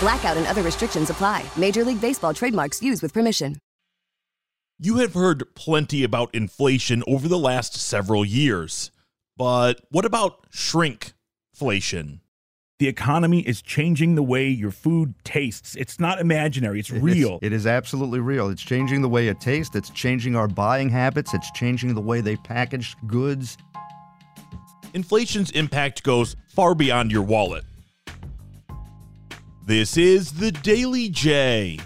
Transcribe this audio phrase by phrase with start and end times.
[0.00, 1.44] Blackout and other restrictions apply.
[1.56, 3.56] Major League Baseball trademarks used with permission.
[4.78, 8.90] You have heard plenty about inflation over the last several years.
[9.36, 12.20] But what about shrinkflation?
[12.78, 15.76] The economy is changing the way your food tastes.
[15.76, 17.34] It's not imaginary, it's real.
[17.34, 18.48] It's, it is absolutely real.
[18.48, 22.22] It's changing the way it tastes, it's changing our buying habits, it's changing the way
[22.22, 23.58] they package goods.
[24.94, 27.64] Inflation's impact goes far beyond your wallet.
[29.66, 31.78] This is the Daily J.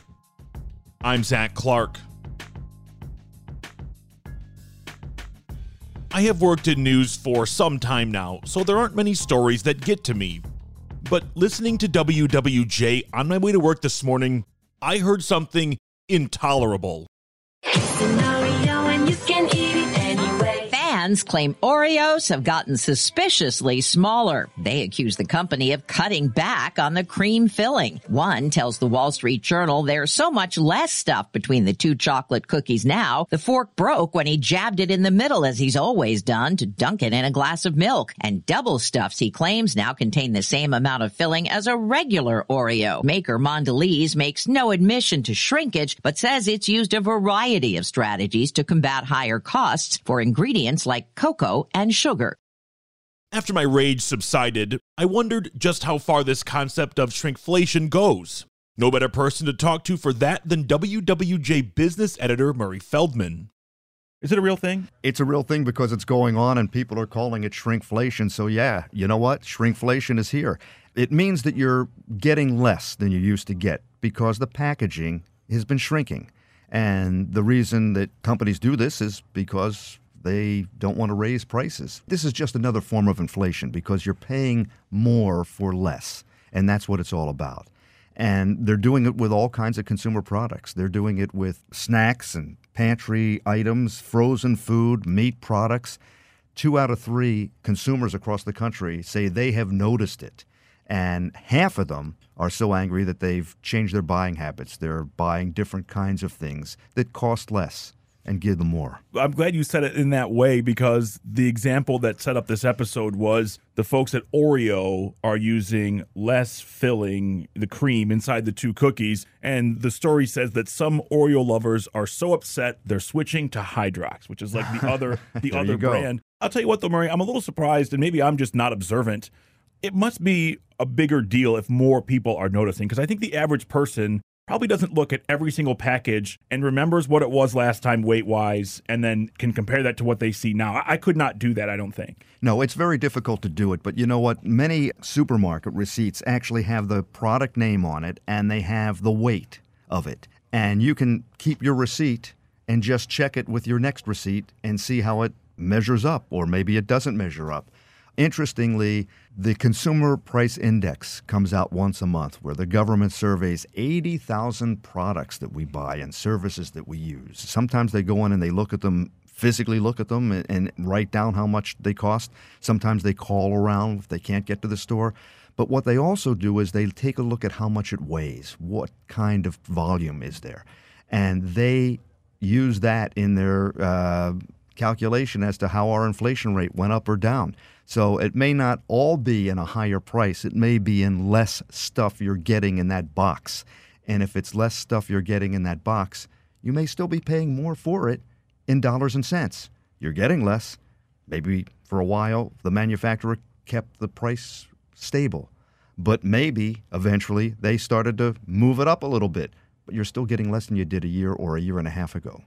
[1.02, 1.98] I'm Zach Clark.
[6.12, 9.80] I have worked in news for some time now, so there aren't many stories that
[9.80, 10.40] get to me.
[11.10, 14.44] But listening to WWJ on my way to work this morning,
[14.80, 15.76] I heard something
[16.08, 17.08] intolerable.
[21.04, 24.48] Fans claim Oreos have gotten suspiciously smaller.
[24.56, 28.00] They accuse the company of cutting back on the cream filling.
[28.06, 32.48] One tells the Wall Street Journal there's so much less stuff between the two chocolate
[32.48, 33.26] cookies now.
[33.28, 36.64] The fork broke when he jabbed it in the middle as he's always done to
[36.64, 38.14] dunk it in a glass of milk.
[38.18, 42.46] And double stuffs, he claims, now contain the same amount of filling as a regular
[42.48, 43.04] Oreo.
[43.04, 48.52] Maker Mondelez makes no admission to shrinkage, but says it's used a variety of strategies
[48.52, 52.36] to combat higher costs for ingredients like cocoa and sugar.
[53.32, 58.46] After my rage subsided, I wondered just how far this concept of shrinkflation goes.
[58.76, 63.50] No better person to talk to for that than WWJ business editor Murray Feldman.
[64.22, 64.88] Is it a real thing?
[65.02, 68.30] It's a real thing because it's going on and people are calling it shrinkflation.
[68.30, 69.42] So, yeah, you know what?
[69.42, 70.58] Shrinkflation is here.
[70.94, 75.64] It means that you're getting less than you used to get because the packaging has
[75.64, 76.30] been shrinking.
[76.70, 82.02] And the reason that companies do this is because they don't want to raise prices.
[82.08, 86.24] This is just another form of inflation because you're paying more for less.
[86.52, 87.68] And that's what it's all about.
[88.16, 90.72] And they're doing it with all kinds of consumer products.
[90.72, 95.98] They're doing it with snacks and pantry items, frozen food, meat products.
[96.54, 100.44] Two out of three consumers across the country say they have noticed it.
[100.86, 104.76] And half of them are so angry that they've changed their buying habits.
[104.76, 109.00] They're buying different kinds of things that cost less and give them more.
[109.14, 112.64] I'm glad you said it in that way because the example that set up this
[112.64, 118.72] episode was the folks at Oreo are using less filling, the cream inside the two
[118.72, 119.26] cookies.
[119.42, 124.28] And the story says that some Oreo lovers are so upset they're switching to Hydrox,
[124.28, 126.20] which is like the other the other brand.
[126.40, 128.72] I'll tell you what though, Murray, I'm a little surprised, and maybe I'm just not
[128.72, 129.30] observant.
[129.82, 133.36] It must be a bigger deal if more people are noticing because I think the
[133.36, 137.82] average person probably doesn't look at every single package and remembers what it was last
[137.82, 140.82] time weight wise and then can compare that to what they see now.
[140.86, 142.24] I could not do that, I don't think.
[142.42, 143.82] No, it's very difficult to do it.
[143.82, 144.44] But you know what?
[144.44, 149.60] Many supermarket receipts actually have the product name on it and they have the weight
[149.88, 150.28] of it.
[150.52, 152.34] And you can keep your receipt
[152.68, 156.46] and just check it with your next receipt and see how it measures up, or
[156.46, 157.70] maybe it doesn't measure up.
[158.16, 164.82] Interestingly, the Consumer Price Index comes out once a month where the government surveys 80,000
[164.84, 167.40] products that we buy and services that we use.
[167.40, 170.70] Sometimes they go in and they look at them, physically look at them, and, and
[170.78, 172.30] write down how much they cost.
[172.60, 175.12] Sometimes they call around if they can't get to the store.
[175.56, 178.56] But what they also do is they take a look at how much it weighs,
[178.60, 180.64] what kind of volume is there.
[181.10, 181.98] And they
[182.38, 184.34] use that in their uh,
[184.74, 187.54] calculation as to how our inflation rate went up or down.
[187.86, 191.62] So it may not all be in a higher price, it may be in less
[191.70, 193.64] stuff you're getting in that box.
[194.06, 196.28] And if it's less stuff you're getting in that box,
[196.62, 198.22] you may still be paying more for it
[198.66, 199.70] in dollars and cents.
[199.98, 200.78] You're getting less.
[201.28, 205.50] Maybe for a while the manufacturer kept the price stable,
[205.98, 209.52] but maybe eventually they started to move it up a little bit.
[209.86, 211.90] but you're still getting less than you did a year or a year and a
[211.90, 212.44] half ago.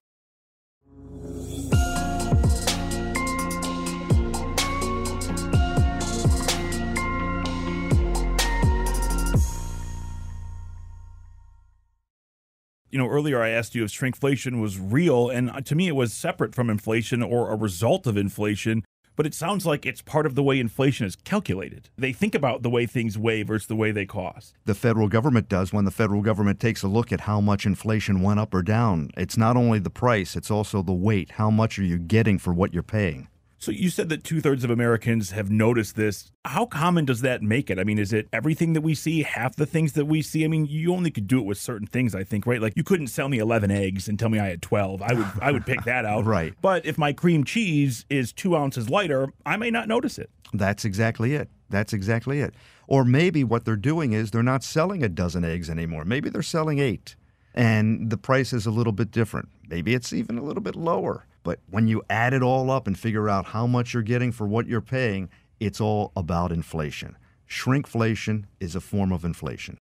[12.98, 15.96] You know, earlier I asked you if shrinkflation was real, and uh, to me it
[15.96, 18.84] was separate from inflation or a result of inflation.
[19.16, 21.90] But it sounds like it's part of the way inflation is calculated.
[21.96, 24.56] They think about the way things weigh versus the way they cost.
[24.66, 28.24] The federal government does when the federal government takes a look at how much inflation
[28.24, 29.12] went up or down.
[29.16, 31.34] It's not only the price, it's also the weight.
[31.34, 33.28] How much are you getting for what you're paying?
[33.60, 36.32] So you said that two thirds of Americans have noticed this.
[36.46, 37.80] How common does that make it?
[37.80, 40.46] I mean, is it everything that we see, half the things that we see?
[40.46, 42.62] I mean, you only could do it with certain things, I think, right?
[42.62, 45.02] Like you couldn't sell me eleven eggs and tell me I had twelve.
[45.02, 46.26] I would I would pick that out.
[46.26, 46.54] right.
[46.62, 50.30] But if my cream cheese is two ounces lighter, I may not notice it.
[50.54, 51.50] That's exactly it.
[51.70, 52.54] That's exactly it.
[52.88, 56.06] Or maybe what they're doing is they're not selling a dozen eggs anymore.
[56.06, 57.17] Maybe they're selling eight.
[57.58, 59.50] And the price is a little bit different.
[59.68, 61.26] Maybe it's even a little bit lower.
[61.42, 64.48] But when you add it all up and figure out how much you're getting for
[64.48, 67.18] what you're paying, it's all about inflation.
[67.50, 69.80] Shrinkflation is a form of inflation.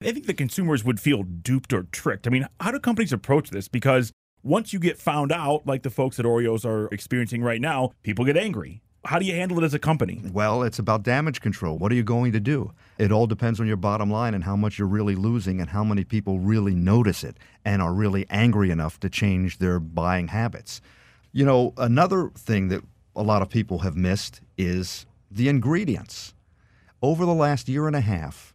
[0.00, 2.28] I think the consumers would feel duped or tricked.
[2.28, 3.66] I mean, how do companies approach this?
[3.66, 4.12] Because
[4.44, 8.24] once you get found out, like the folks at Oreos are experiencing right now, people
[8.24, 8.82] get angry.
[9.04, 10.20] How do you handle it as a company?
[10.30, 11.78] Well, it's about damage control.
[11.78, 12.72] What are you going to do?
[12.98, 15.82] It all depends on your bottom line and how much you're really losing and how
[15.82, 20.82] many people really notice it and are really angry enough to change their buying habits.
[21.32, 22.82] You know, another thing that
[23.16, 26.34] a lot of people have missed is the ingredients.
[27.00, 28.54] Over the last year and a half,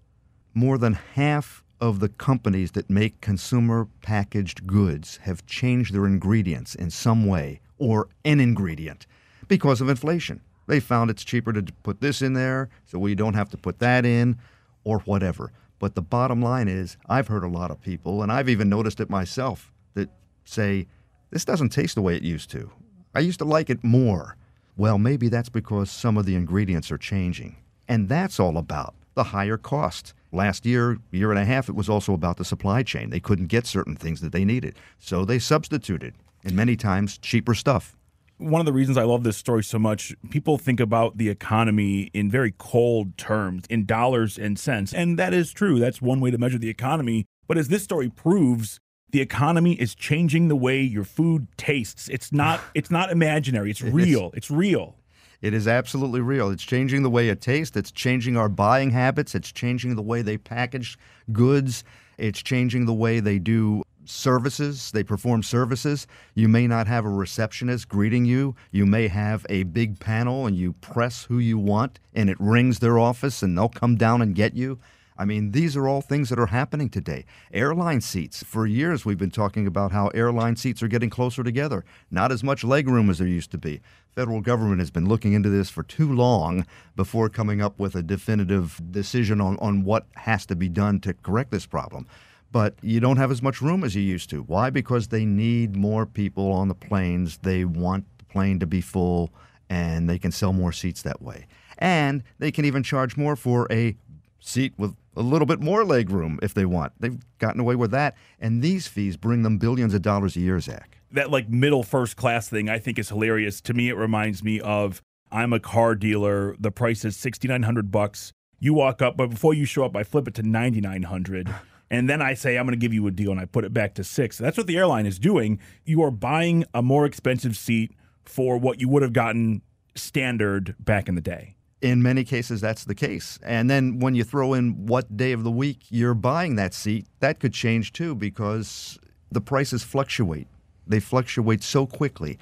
[0.53, 6.75] more than half of the companies that make consumer packaged goods have changed their ingredients
[6.75, 9.07] in some way or an ingredient
[9.47, 10.42] because of inflation.
[10.68, 13.80] They found it's cheaper to put this in there, so we don't have to put
[13.80, 14.38] that in,
[14.83, 15.51] or whatever.
[15.80, 19.00] But the bottom line is, I've heard a lot of people, and I've even noticed
[19.00, 20.09] it myself, that
[20.45, 20.88] say,
[21.30, 22.71] this doesn't taste the way it used to.
[23.13, 24.38] I used to like it more.
[24.77, 27.57] Well, maybe that's because some of the ingredients are changing.
[27.88, 30.13] And that's all about the higher cost.
[30.31, 33.09] Last year, year and a half, it was also about the supply chain.
[33.09, 34.75] They couldn't get certain things that they needed.
[35.00, 36.13] So they substituted,
[36.44, 37.95] and many times cheaper stuff
[38.38, 42.10] one of the reasons I love this story so much, people think about the economy
[42.14, 44.94] in very cold terms, in dollars and cents.
[44.94, 45.80] And that is true.
[45.80, 47.26] That's one way to measure the economy.
[47.48, 48.80] But as this story proves,
[49.12, 52.10] the economy is changing the way your food tastes.
[52.10, 53.72] It's not it's not imaginary.
[53.72, 54.28] It's real.
[54.28, 54.98] It's, it's real.
[55.42, 56.50] It is absolutely real.
[56.50, 57.78] It's changing the way it tastes.
[57.78, 59.36] It's changing our buying habits.
[59.36, 60.98] It's changing the way they package
[61.32, 61.84] goods.
[62.18, 66.07] It's changing the way they do services, they perform services.
[66.34, 68.56] You may not have a receptionist greeting you.
[68.72, 72.80] You may have a big panel and you press who you want and it rings
[72.80, 74.80] their office and they'll come down and get you.
[75.18, 77.25] I mean, these are all things that are happening today.
[77.54, 78.44] Airline seats.
[78.44, 81.86] For years, we've been talking about how airline seats are getting closer together.
[82.12, 83.81] Not as much leg room as there used to be.
[84.13, 86.66] Federal government has been looking into this for too long
[86.98, 91.13] before coming up with a definitive decision on, on what has to be done to
[91.13, 92.08] correct this problem
[92.56, 94.42] but you don't have as much room as you used to.
[94.42, 94.69] Why?
[94.69, 97.38] Because they need more people on the planes.
[97.40, 99.34] They want the plane to be full,
[99.69, 101.48] and they can sell more seats that way.
[101.78, 103.98] And they can even charge more for a
[104.40, 106.94] seat with a little bit more leg room if they want.
[106.98, 110.62] They've gotten away with that, and these fees bring them billions of dollars a year,
[110.62, 111.01] Zach.
[111.12, 113.60] That like middle first class thing I think is hilarious.
[113.60, 116.56] To me, it reminds me of I'm a car dealer.
[116.58, 118.32] The price is sixty nine hundred bucks.
[118.62, 121.53] You walk up, but before you show up, I flip it to ninety nine hundred
[121.89, 123.74] and then I say I'm going to give you a deal and I put it
[123.74, 124.38] back to six.
[124.38, 125.60] That's what the airline is doing.
[125.86, 127.92] You are buying a more expensive seat
[128.24, 129.62] for what you would have gotten
[129.96, 131.56] standard back in the day.
[131.82, 133.38] In many cases, that's the case.
[133.44, 137.06] And then when you throw in what day of the week you're buying that seat,
[137.20, 138.98] that could change too because
[139.32, 140.48] the prices fluctuate.
[140.88, 142.39] They fluctuate so quickly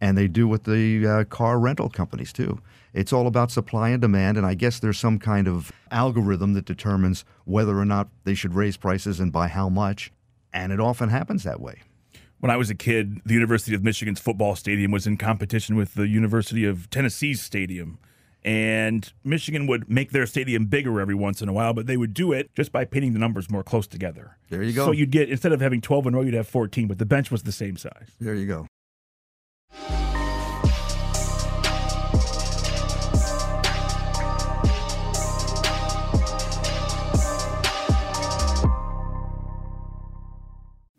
[0.00, 2.60] and they do with the uh, car rental companies too.
[2.96, 6.64] It's all about supply and demand, and I guess there's some kind of algorithm that
[6.64, 10.10] determines whether or not they should raise prices and by how much,
[10.50, 11.82] and it often happens that way.
[12.40, 15.92] When I was a kid, the University of Michigan's football stadium was in competition with
[15.92, 17.98] the University of Tennessee's stadium.
[18.42, 22.14] And Michigan would make their stadium bigger every once in a while, but they would
[22.14, 24.38] do it just by painting the numbers more close together.
[24.48, 24.86] There you go.
[24.86, 27.04] So you'd get, instead of having 12 in a row, you'd have 14, but the
[27.04, 28.12] bench was the same size.
[28.18, 28.68] There you go.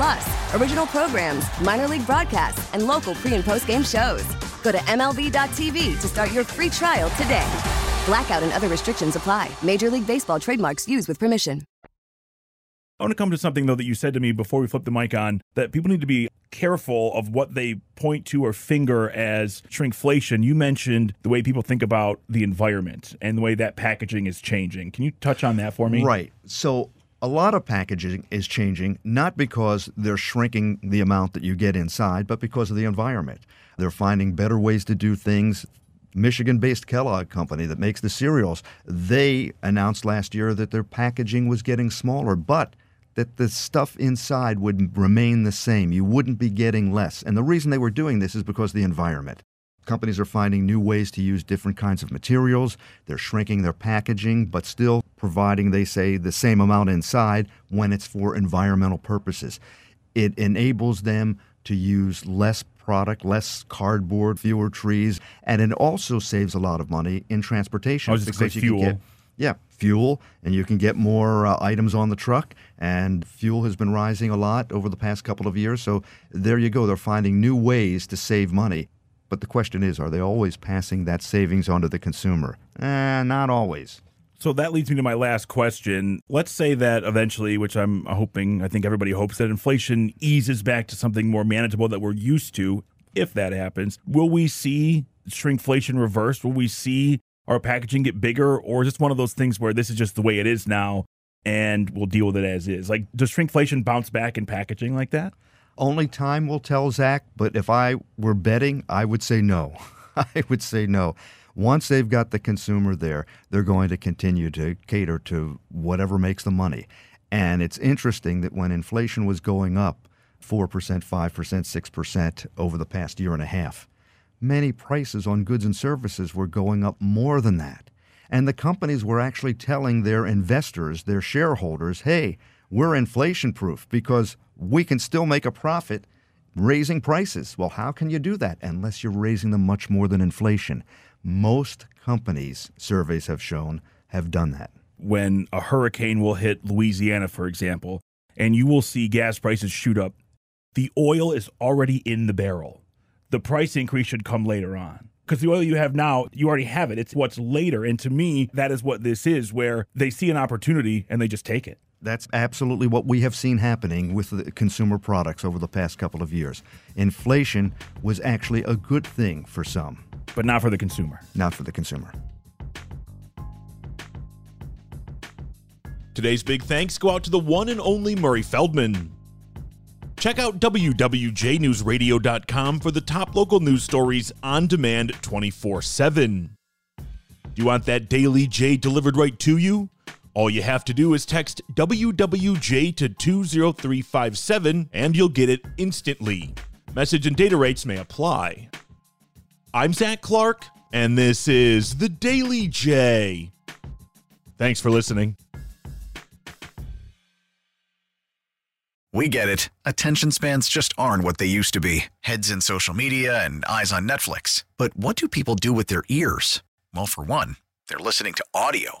[0.00, 4.24] Plus, original programs, minor league broadcasts, and local pre and post game shows.
[4.62, 7.46] Go to MLB.tv to start your free trial today.
[8.06, 9.50] Blackout and other restrictions apply.
[9.62, 11.64] Major League Baseball trademarks used with permission.
[12.98, 14.86] I want to come to something though that you said to me before we flip
[14.86, 18.54] the mic on that people need to be careful of what they point to or
[18.54, 20.42] finger as shrinkflation.
[20.42, 24.40] You mentioned the way people think about the environment and the way that packaging is
[24.40, 24.92] changing.
[24.92, 26.02] Can you touch on that for me?
[26.02, 26.32] Right.
[26.46, 26.90] So
[27.22, 31.76] a lot of packaging is changing not because they're shrinking the amount that you get
[31.76, 33.40] inside, but because of the environment.
[33.76, 35.66] They're finding better ways to do things.
[36.14, 41.46] Michigan based Kellogg company that makes the cereals, they announced last year that their packaging
[41.46, 42.74] was getting smaller, but
[43.14, 45.92] that the stuff inside would remain the same.
[45.92, 47.22] You wouldn't be getting less.
[47.22, 49.42] And the reason they were doing this is because of the environment.
[49.90, 52.76] Companies are finding new ways to use different kinds of materials.
[53.06, 58.06] They're shrinking their packaging, but still providing, they say, the same amount inside when it's
[58.06, 59.58] for environmental purposes.
[60.14, 66.54] It enables them to use less product, less cardboard, fewer trees, and it also saves
[66.54, 69.00] a lot of money in transportation I was just say you can get
[69.38, 72.54] yeah, fuel, and you can get more uh, items on the truck.
[72.78, 75.82] And fuel has been rising a lot over the past couple of years.
[75.82, 76.86] So there you go.
[76.86, 78.88] They're finding new ways to save money.
[79.30, 82.58] But the question is, are they always passing that savings on to the consumer?
[82.78, 84.02] Eh, not always.
[84.40, 86.20] So that leads me to my last question.
[86.28, 90.88] Let's say that eventually, which I'm hoping, I think everybody hopes that inflation eases back
[90.88, 92.82] to something more manageable that we're used to.
[93.14, 96.42] If that happens, will we see shrinkflation reversed?
[96.42, 99.74] Will we see our packaging get bigger, or is this one of those things where
[99.74, 101.04] this is just the way it is now,
[101.44, 102.88] and we'll deal with it as is?
[102.88, 105.34] Like, does shrinkflation bounce back in packaging like that?
[105.80, 107.24] Only time will tell, Zach.
[107.36, 109.76] But if I were betting, I would say no.
[110.16, 111.16] I would say no.
[111.54, 116.44] Once they've got the consumer there, they're going to continue to cater to whatever makes
[116.44, 116.86] the money.
[117.32, 120.06] And it's interesting that when inflation was going up
[120.46, 123.88] 4%, 5%, 6% over the past year and a half,
[124.38, 127.88] many prices on goods and services were going up more than that.
[128.28, 132.36] And the companies were actually telling their investors, their shareholders, hey,
[132.70, 136.06] we're inflation proof because we can still make a profit
[136.54, 137.58] raising prices.
[137.58, 140.84] Well, how can you do that unless you're raising them much more than inflation?
[141.22, 144.70] Most companies, surveys have shown, have done that.
[144.96, 148.00] When a hurricane will hit Louisiana, for example,
[148.36, 150.14] and you will see gas prices shoot up,
[150.74, 152.82] the oil is already in the barrel.
[153.30, 155.08] The price increase should come later on.
[155.24, 156.98] Because the oil you have now, you already have it.
[156.98, 157.84] It's what's later.
[157.84, 161.28] And to me, that is what this is, where they see an opportunity and they
[161.28, 161.78] just take it.
[162.02, 166.22] That's absolutely what we have seen happening with the consumer products over the past couple
[166.22, 166.62] of years.
[166.96, 170.02] Inflation was actually a good thing for some,
[170.34, 171.20] But not for the consumer.
[171.34, 172.10] not for the consumer.
[176.14, 179.12] Today's big thanks go out to the one and only Murray Feldman.
[180.18, 186.50] Check out WWJNewsRadio.com for the top local news stories on demand 24 7.
[186.98, 187.04] Do
[187.56, 189.88] you want that Daily J delivered right to you?
[190.32, 196.54] All you have to do is text WWJ to 20357 and you'll get it instantly.
[196.94, 198.68] Message and data rates may apply.
[199.74, 203.52] I'm Zach Clark, and this is the Daily J.
[204.58, 205.36] Thanks for listening.
[209.12, 209.70] We get it.
[209.84, 213.92] Attention spans just aren't what they used to be heads in social media and eyes
[213.92, 214.64] on Netflix.
[214.76, 216.62] But what do people do with their ears?
[216.94, 217.56] Well, for one,
[217.88, 219.00] they're listening to audio.